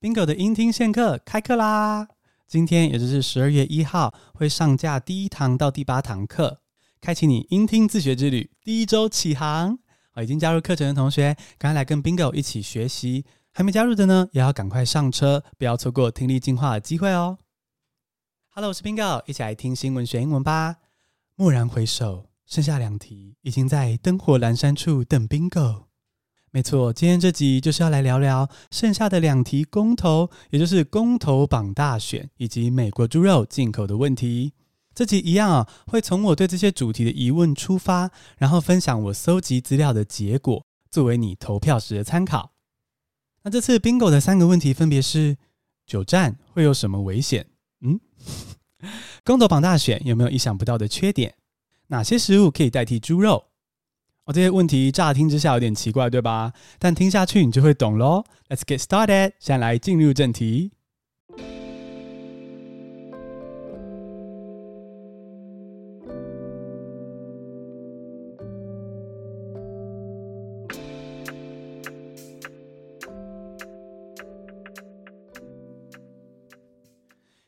[0.00, 2.08] Bingo 的英听线课开课啦！
[2.48, 6.62] 今天也就是十二月一号会上架第一堂到第八堂课，
[7.02, 9.78] 开启你英听自学之旅，第一周起航。
[10.22, 17.36] 已经加入课程的同学，赶快来跟 Bingo 一起学习；还没加入的呢，也要赶快上车，不要错过听力进化的机会哦。
[18.54, 20.76] Hello，我是 Bingo，一起来听新闻学英文吧。
[21.36, 25.89] 蓦然回首，剩下两题，已经在灯火阑珊处等 Bingo。
[26.52, 34.52] 没错，今天这集就是要来聊聊剩下的两题公投，也就是公投榜大选以及美国猪肉进口的问题。
[34.92, 42.50] 这集一样啊，会从我对这些主题的疑问出发，然后分享我搜集资料的结果，作为你投票时的参考。
[43.44, 45.36] 那这次 Bingo 的三个问题分别是：
[45.86, 47.46] 久战会有什么危险？
[47.82, 48.00] 嗯，
[49.24, 51.36] 公投榜大选有没有意想不到的缺点？
[51.86, 53.49] 哪些食物可以代替猪肉？
[54.30, 56.52] 哦，这些问题乍听之下有点奇怪，对吧？
[56.78, 58.22] 但听下去你就会懂喽。
[58.48, 60.70] Let's get started，现在来进入正题。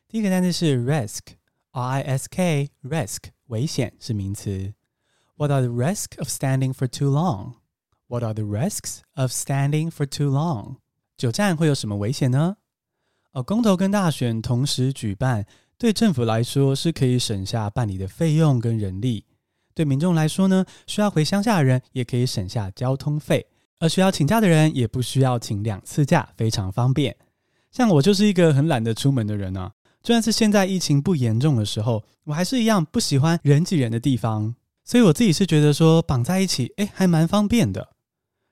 [0.09, 4.73] 第一个单词是 risk，R-I-S-K，risk，危险是名词。
[5.35, 7.55] What are the risks of standing for too long?
[8.07, 10.75] What are the risks of standing for too long?
[11.17, 12.57] 久站会有什么危险呢？
[13.31, 15.47] 哦，公投跟大选同时举办，
[15.79, 19.23] 对政府来说是可以省下办理的费用跟人力；
[19.73, 23.47] 对民众来说呢，需要回乡下的人也可以省下交通费，
[23.79, 27.15] 而需要请假的人也不需要请两次假，非常方便。
[27.71, 34.53] 像我就是一个很懒得出门的人啊，就算是现在疫情不严重的时候，我还是一样不喜欢人挤人的地方。
[34.85, 37.89] 所以我自己是觉得说绑在一起，哎，还蛮方便的。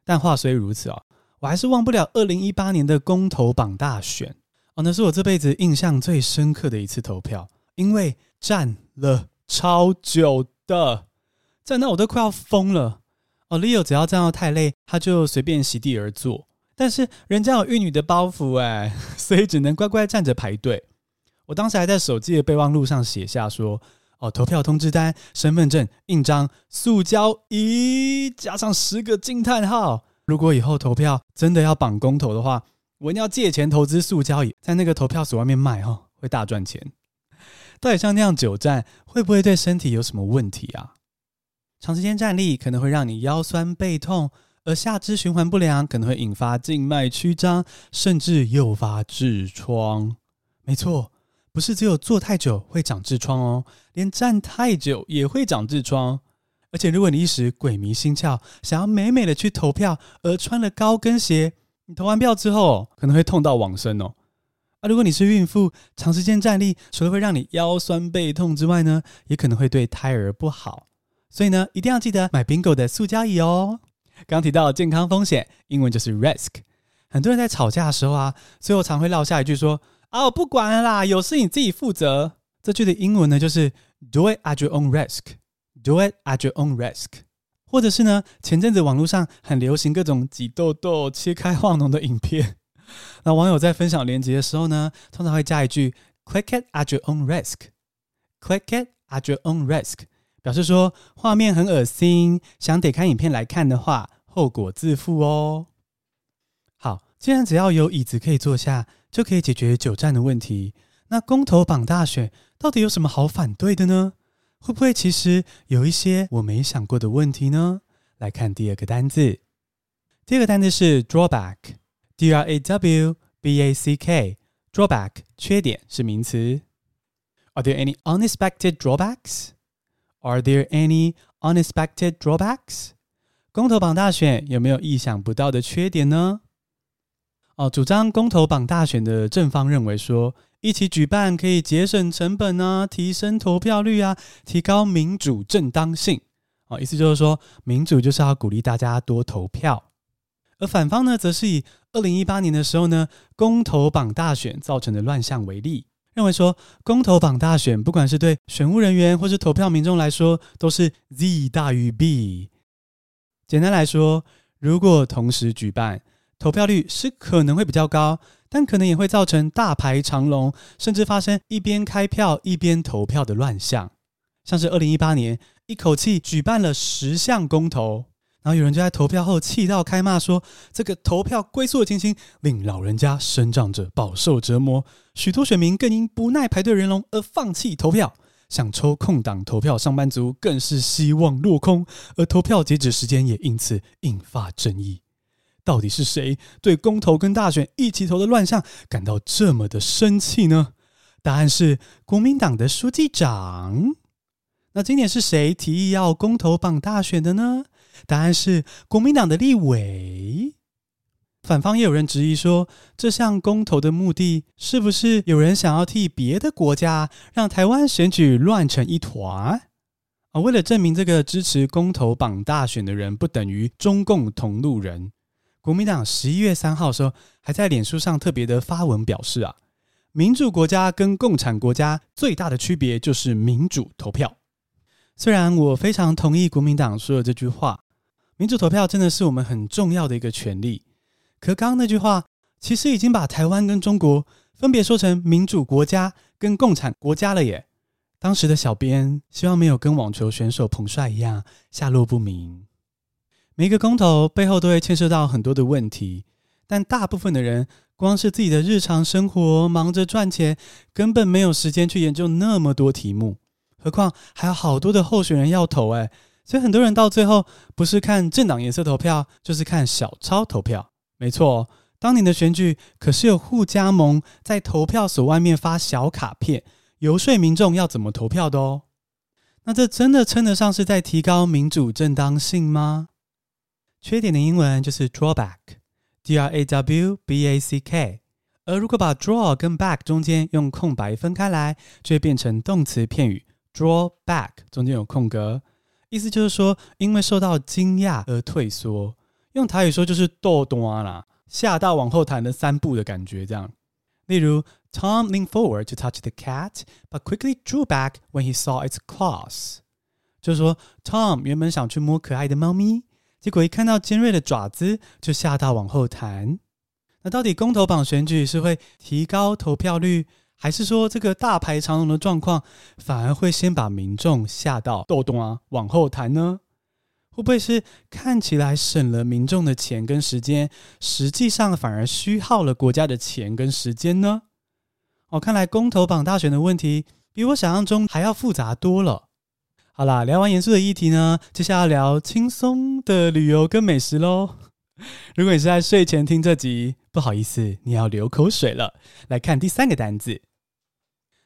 [0.06, 1.04] 但话虽如此哦，
[1.40, 4.36] 我还是忘不了二零一八年的公投绑大选
[4.76, 11.08] 哦，那是我这辈子印象最深刻的一次投票，因为站了超久的，
[11.64, 13.02] 站到我都快要疯了。
[13.50, 16.48] 哦，Leo 只要站到太累，他就随便席地而坐。
[16.76, 20.82] 但是人家有玉女的包袱哎， 所以只能乖乖站着排队。
[21.48, 23.82] 我当时还在手机的备忘录上写下说。
[24.22, 30.06] 哦，投票通知单、身份证、印章、塑胶咦，加上十个惊叹号。
[30.28, 32.64] 如果以后投票真的要绑公投的话，
[33.00, 36.92] 我一定要借钱投资塑胶椅，在那个投票所外面卖哦，会大赚钱。
[37.80, 40.94] 到底像那样久站，会不会对身体有什么问题啊？
[41.80, 44.30] 长时间站立可能会让你腰酸背痛，
[44.66, 50.16] 而下肢循环不良可能会引发静脉曲张，甚至诱发痔疮。
[50.64, 51.11] 没错。
[51.54, 56.22] 不是只有坐太久会长痔疮哦，连站太久也会长痔疮。
[56.72, 61.52] 而且如果你一时鬼迷心窍，想要美美的去投票，而穿了高跟鞋，
[61.88, 64.16] 你投完票之后可能会痛到往生哦。
[64.80, 70.88] 啊，如果你是孕妇，长时间站立，除了会让你腰酸背痛之外呢，也可能会对胎儿不好。
[71.30, 73.82] 所以呢，一定要记得买 Bingo 的塑胶椅哦。
[74.26, 76.48] 刚提到健康风险，英文就是 risk。
[77.10, 79.82] 很多人在吵架的时候啊，最后常会落下一句说。
[80.12, 82.34] 啊，我不管啦，有事你自己负责。
[82.62, 83.70] 这句的英文呢，就是
[84.12, 85.36] Do it at your own risk.
[85.82, 87.22] Do it at your own risk.
[87.66, 92.58] 或者是呢，前阵子网络上很流行各种挤痘痘、切开化脓的影片。
[93.24, 95.96] 那网友在分享链接的时候呢，通常会加一句
[96.26, 97.70] Click it at your own risk.
[98.42, 100.00] Click it at your own risk，
[100.44, 105.68] 表示说画面很恶心，想点开影片来看的话，后果自负哦。
[106.76, 108.86] 好，既然只要有椅子可以坐下。
[109.12, 110.74] 就可以解决久站的问题。
[111.10, 114.14] 那公投榜大选到底有什么好反对的呢？
[114.60, 117.82] 会不会其实有一些我没想过的问题呢？
[118.18, 119.40] 来看第二个单字，
[120.26, 126.62] 第二个单字是 drawback，d r a w b a c k，drawback 缺点是名词。
[127.54, 132.92] Are there any unexpected drawbacks？Are there any unexpected drawbacks？
[133.52, 136.42] 公投榜大选有没有意想不到的缺点呢？
[137.62, 146.20] 哦，主张公投榜大选的正方认为说，一起举办可以节省成本啊，提升投票率啊，提高民主正当性。
[146.70, 149.92] 哦，意思就是说，民主就是要鼓励大家多投票。
[150.58, 151.64] 而反方呢，则是以
[151.94, 162.50] 二零一八年的时候呢，公投榜大选造成的乱象为例，认为说，公投榜大选不管是对选务人员或是投票民众来说，都是 Z 大于 B。
[163.46, 164.26] 简单来说，
[164.58, 166.02] 如果同时举办，
[166.42, 173.92] 投票率是可能会比较高，但可能也会造成大排长龙，甚至发生一边开票一边投票的乱象。
[174.44, 178.06] 像是二零一八年，一口气举办了十项公投，
[178.42, 180.42] 然后有人就在投票后气到开骂说，
[180.74, 184.84] 这个投票龟缩的情形令老人家、生长者饱受折磨，
[185.14, 188.12] 许多选民更因不耐排队人龙而放弃投票。
[188.50, 191.86] 想抽空档投票，上班族更是希望落空，
[192.18, 195.04] 而投票截止时间也因此引发争议。
[195.64, 200.74] 到底是谁对公投跟大选一起投的乱象感到这么的生气呢？
[201.22, 203.96] 答案是国民党的书记长。
[204.74, 207.66] 那今年是谁提议要公投绑大选的呢？
[208.08, 210.56] 答案是国民党的立委。
[211.44, 219.62] 反方也有人质疑说，这项公投的目的是不是有人想要替别的国家让台湾选举乱成一团
[220.32, 220.40] 啊？
[220.42, 225.12] 为了证明这个支持公投绑大选的人不等于中共同路人，
[225.62, 229.56] 国民党十一月三号时候还在脸书上特别的发文表示啊，
[230.12, 234.38] 民主国家跟共产国家最大的区别就是民主投票。
[235.16, 237.84] 虽然我非常同意国民党说的这句话，
[238.38, 240.84] 民主投票真的是我们很重要的一个权利。
[241.40, 242.26] 可刚刚那句话，
[242.60, 244.26] 其实已经把台湾跟中国
[244.56, 247.68] 分别说成民主国家跟共产国家了耶。
[248.18, 252.66] 当时的小编希望没有跟网球选手彭帅一样下落不明。
[253.62, 256.26] 每一个公投背后都会牵涉到很多的问题，
[256.66, 260.58] 但大部分的人光是自己的日常生活忙着赚钱，
[260.96, 263.38] 根本没有时间去研究那么多题目。
[263.78, 266.10] 何况还有好多的候选人要投哎，
[266.44, 270.90] 所以很多人到最后不是看政党颜色投票，就是看小抄投票。
[271.20, 271.70] 没错，
[272.00, 276.64] 当年的选举可是有互加盟在投票所外面发小卡片，
[276.98, 278.82] 游说民众要怎么投票的哦。
[279.66, 283.10] 那这真的称得上是在提高民主正当性吗？
[284.02, 288.22] 缺点的英文就是 drawback，d r a w b a c k。
[288.66, 295.62] 而如果把 draw 跟 back 中间用空白分开来，就会变成动词片语 draw back，中间有空格，
[296.10, 299.16] 意思就是说因为受到惊讶而退缩。
[299.54, 303.72] 用台语说就是“倒弹”啦，吓到往后弹了三步的感觉，这样。
[304.26, 309.78] 例如，Tom leaned forward to touch the cat, but quickly drew back when he saw its claws。
[310.42, 313.04] 就是说，Tom 原本想去摸可爱的猫咪，
[313.42, 316.60] 结果一看到尖锐的爪子，就吓到往后弹。
[317.24, 322.64] 那到底公投榜选举是会提高投票率，还是说这个大排长龙的状况
[322.98, 326.60] 反而会先把民众吓到豆动啊往后弹呢？
[327.32, 334.44] 会不会是看起来省了民众的钱跟时间，实际上反而虚耗了国家的钱跟时间呢？
[335.30, 339.30] 哦，看来公投榜大选的问题比我想象中还要复杂多了。
[339.94, 344.56] 好啦，聊完严肃的议题呢，接下来聊轻松的旅游跟美食喽。
[345.36, 348.98] 如果你是在睡前听这集，不好意思，你要流口水了。
[349.28, 350.42] 来看第三个单字，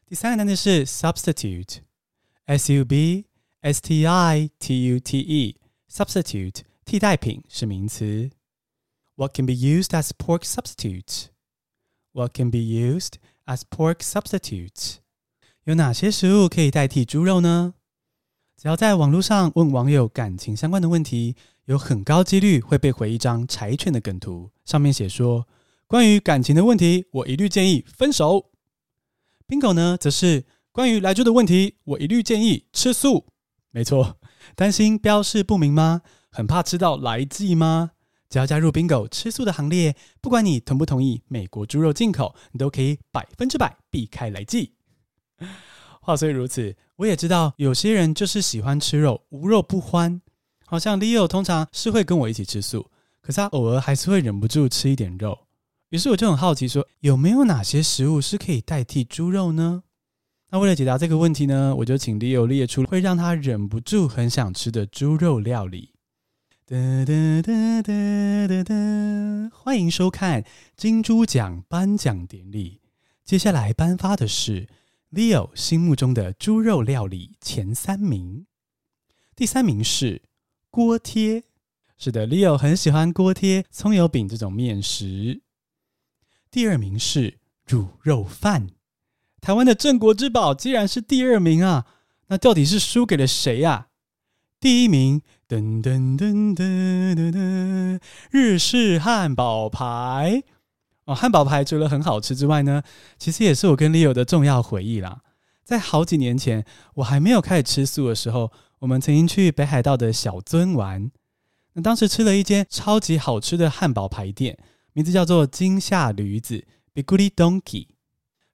[0.06, 3.25] 第三个单字是 substitute，s u b
[3.62, 5.57] s t i t u t e。
[5.92, 8.30] Substitute 替代品是名词。
[9.15, 11.30] What can be used as pork substitute?
[12.12, 13.13] What can be used
[13.45, 14.97] as pork substitute?
[15.63, 17.74] 有哪些食物可以代替猪肉呢？
[18.57, 21.36] 只要在网络上问网友感情相关的问题，
[21.66, 25.48] 有很高几率会被回一张柴犬的梗图，上面写说：
[25.88, 28.52] 关于感情的问题，我一律建议分手。
[29.48, 33.28] Bingo 呢，则是关于来猪的问题，我一律建议吃素。
[33.72, 34.18] 没错。
[34.56, 36.02] 担心标示不明吗？
[36.31, 37.92] 很怕吃到来剂吗？
[38.30, 44.74] 只要加入 Bingo 吃素的行列，不管你同不同意美国猪肉进口，你都可以百分之百避开来剂。
[46.06, 50.21] 话虽如此，我也知道有些人就是喜欢吃肉，无肉不欢。
[50.64, 55.35] 好像 Leo 通常是会跟我一起吃素，可是他偶尔还是会忍不住吃一点肉。
[55.90, 59.81] 于是我就很好奇说，有没有哪些食物是可以代替猪肉呢？
[60.52, 65.90] 那为了解答这个问题呢，我就请 Leo 列出会让他忍不住很想吃的猪肉料理。
[66.68, 70.45] 哒哒哒哒哒哒，欢迎收看
[70.78, 72.81] 金猪奖颁奖典礼。
[73.24, 74.68] 接下来颁发的是
[75.12, 78.47] Leo 心目中的猪肉料理前三名。
[79.35, 80.24] 第三名是
[80.69, 81.44] 锅贴，
[81.97, 85.42] 是的，Leo 很喜欢锅贴、葱油饼这种面食。
[86.50, 88.68] 第二名是卤肉饭。
[89.42, 91.85] 台湾的镇国之宝竟然是第二名啊！
[92.28, 93.90] 那到底是输给了谁、啊？
[94.59, 100.44] 第一名，噔噔噔噔噔噔，日式汉堡排
[101.06, 101.16] 哦。
[101.16, 102.83] 汉堡排除了很好吃之外呢，
[103.18, 105.21] 其实也是我跟 Leo 的重要回忆啦。
[105.64, 106.64] 在好几年前，
[106.95, 111.09] 我还没有开始吃素的时候，我们曾经去北海道的小樽玩。
[111.74, 114.57] 那当时吃了一间超级好吃的汉堡排店，
[114.94, 117.88] 名字叫做金夏驴子 （Biguli Donkey）。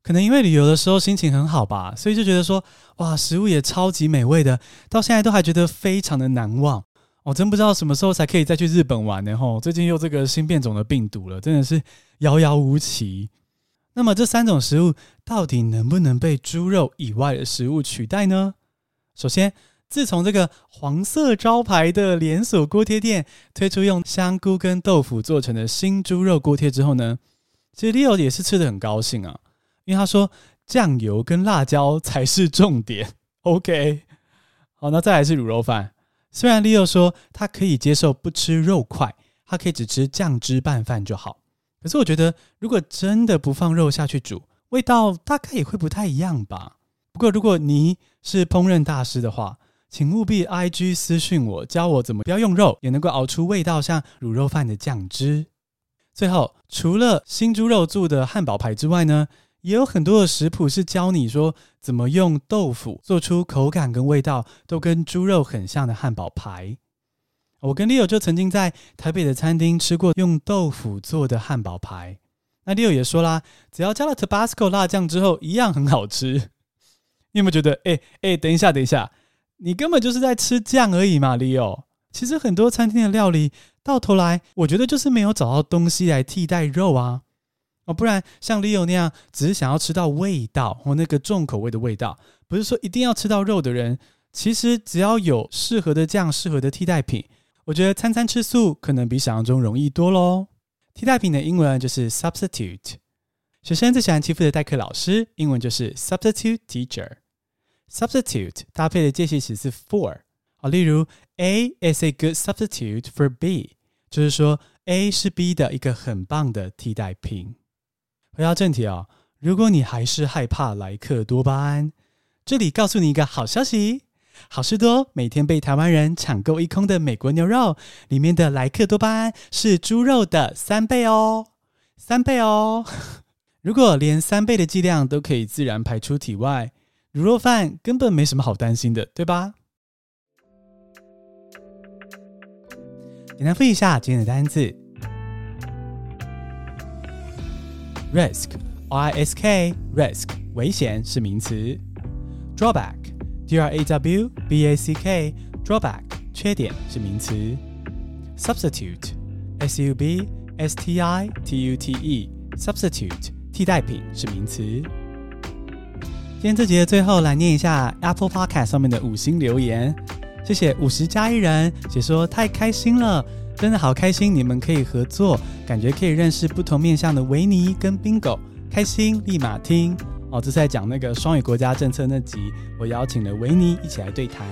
[0.02, 2.64] 可能因为旅游的时候心情很好吧，所以就觉得说，
[2.96, 6.84] 哇，食物也超级美味的，到现在都还觉得非常的难忘
[7.24, 9.38] 我、真不知道什么时候才可以再去日本玩呢？
[9.38, 11.82] 吼，最近又这个新变种的病毒了，真的是
[12.20, 13.30] 遥遥无期。
[13.94, 18.56] 那么这三种食物到底能不能被猪肉以外的食物取代呢？
[19.14, 19.54] 首先，
[19.88, 27.20] 自从这个黄色招牌的连锁锅贴店推出用香菇跟豆腐做成的新猪肉锅贴之后呢，
[27.74, 29.38] 其实 Leo 也是吃得很高兴啊，
[29.86, 30.32] 因为他说
[30.66, 33.14] 酱油跟辣椒才是重点。
[33.44, 34.02] OK，
[34.74, 35.92] 好，那再来是卤肉饭。
[36.32, 39.14] 虽然 Leo 说他可以接受不吃肉块，
[39.46, 41.38] 他可以只吃酱汁拌饭就好。
[41.82, 46.78] 可是我觉得，如果真的不放肉下去煮，味道大概也会不太一样吧。
[47.12, 49.58] 不过，如果你是烹饪大师的话，
[49.90, 55.48] 请务必 IG 私讯我，教我怎么不要用肉，也能够熬出味道像卤肉饭的酱汁。
[56.14, 59.28] 最后，除了新猪肉做的汉堡排之外呢，
[59.62, 66.78] 也有很多的食谱是教你说怎么用豆腐做出口感跟味道都跟猪肉很像的汉堡排。
[67.62, 72.18] 我跟 Leo 就曾经在台北的餐厅吃过用豆腐做的汉堡排，
[72.66, 76.50] 那 Leo 也说啦，只要加了 Tabasco 辣酱之后，一样很好吃。
[77.34, 79.12] 你有没有觉得，哎哎，等一下，等一下，
[79.58, 81.84] 你根本就是在吃酱而已嘛，Leo？
[82.12, 83.52] 其实很多餐厅的料理
[83.84, 87.22] 到头来，我觉得就是没有找到东西来替代肉啊，
[87.86, 93.98] 哦，不然像 Leo 那样只是想要吃到味道或那个重口味的味道，不是说一定要吃到肉的人，
[94.32, 97.26] 其实只要有适合的酱、适合的替代品。
[97.66, 100.48] 我觉得餐餐吃素可能比想象中容易多喽。
[100.94, 102.96] 替代品的英文就是 substitute。
[103.62, 107.10] 学生最喜欢欺负的代课老师，英文就是 substitute teacher。
[107.90, 110.22] substitute 搭配的介系词是 for。
[110.56, 111.06] 好，例如
[111.38, 113.78] A is a good substitute for B，
[114.10, 117.56] 就是说 A 是 B 的一个很棒的替代品。
[118.34, 119.08] 回到正题啊、哦，
[119.40, 121.92] 如果你还是害怕莱克多巴胺，
[122.46, 124.04] 这里告诉你一个好消息。
[124.50, 127.76] 好事多每天被台湾人抢购一空的美国牛肉，
[128.08, 131.48] 里面的莱克多巴胺是猪肉的三倍哦，
[131.98, 132.86] 三倍哦！
[133.62, 136.72] 如果连三倍的剂量都可以自然排出体外，
[137.14, 139.54] 卤肉饭根本没什么好担心的，对吧？
[143.38, 144.74] 简单复习一下今天的单字
[148.14, 151.78] ：risk，r-i-s-k，risk，危险是名词
[152.56, 152.96] ；drawback。
[153.48, 156.04] D R A W B A C K drawback
[156.34, 157.34] 缺点是名词
[158.38, 159.12] ，substitute
[159.60, 160.26] S U B
[160.58, 164.64] S T I T U T E substitute 替代品是名词。
[164.64, 169.94] 今天这节最后来念一下 Apple Podcast 上面的五星留言，
[170.46, 173.26] 谢谢五十加一人解说太开心了，
[173.62, 178.40] 真的好开心，你们可以合作，感觉可以认识不同面向的维尼跟 Bingo，
[178.72, 179.96] 开心立马听。
[180.32, 182.40] 哦，这是在讲那个双语国家政策那集，
[182.80, 184.48] 我邀请了维尼一起来对谈。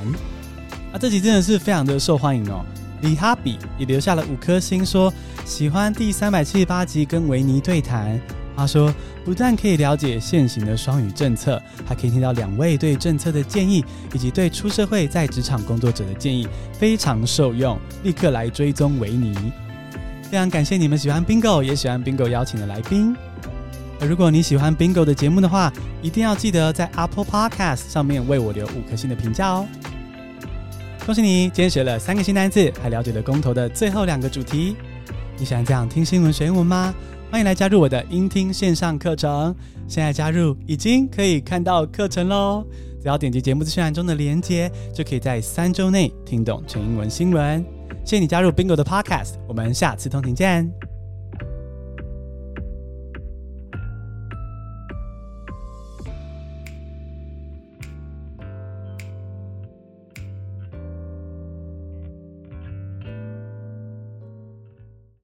[0.93, 2.63] 啊，这集真的是非常的受欢迎哦。
[3.01, 5.11] 李哈比也留下了五颗星，说
[5.43, 8.21] 喜欢第三百七十八集跟维尼对谈。
[8.59, 17.79] 他说不但可以了解现行的双语政策，还可以听到两位对政策的建议，以及对出社会在职场工作者的建议，非常受用。
[18.03, 19.33] 立刻来追踪维尼。
[20.29, 23.15] 非常感谢你们喜欢 Bingo，也喜欢 Bingo 邀请的来宾。
[24.01, 29.65] 如果你喜欢 Bingo 的节目的话，一定要记得在 Apple Podcast 上面为我留五颗星的评价哦。
[31.05, 34.75] 恭喜你，今天学了三个新单词，还了解了公投的最后两个主题。
[35.37, 36.93] 你喜欢这样听新闻学英文吗？
[37.31, 39.55] 欢迎来加入我的音听线上课程。
[39.87, 42.65] 现在加入已经可以看到课程喽，
[42.99, 47.63] 只要点击节目资讯栏中的链接，就可以在三周内听懂全英文新闻。
[48.03, 50.98] 谢谢你加入 Bingo 的 Podcast，我们下次通勤见。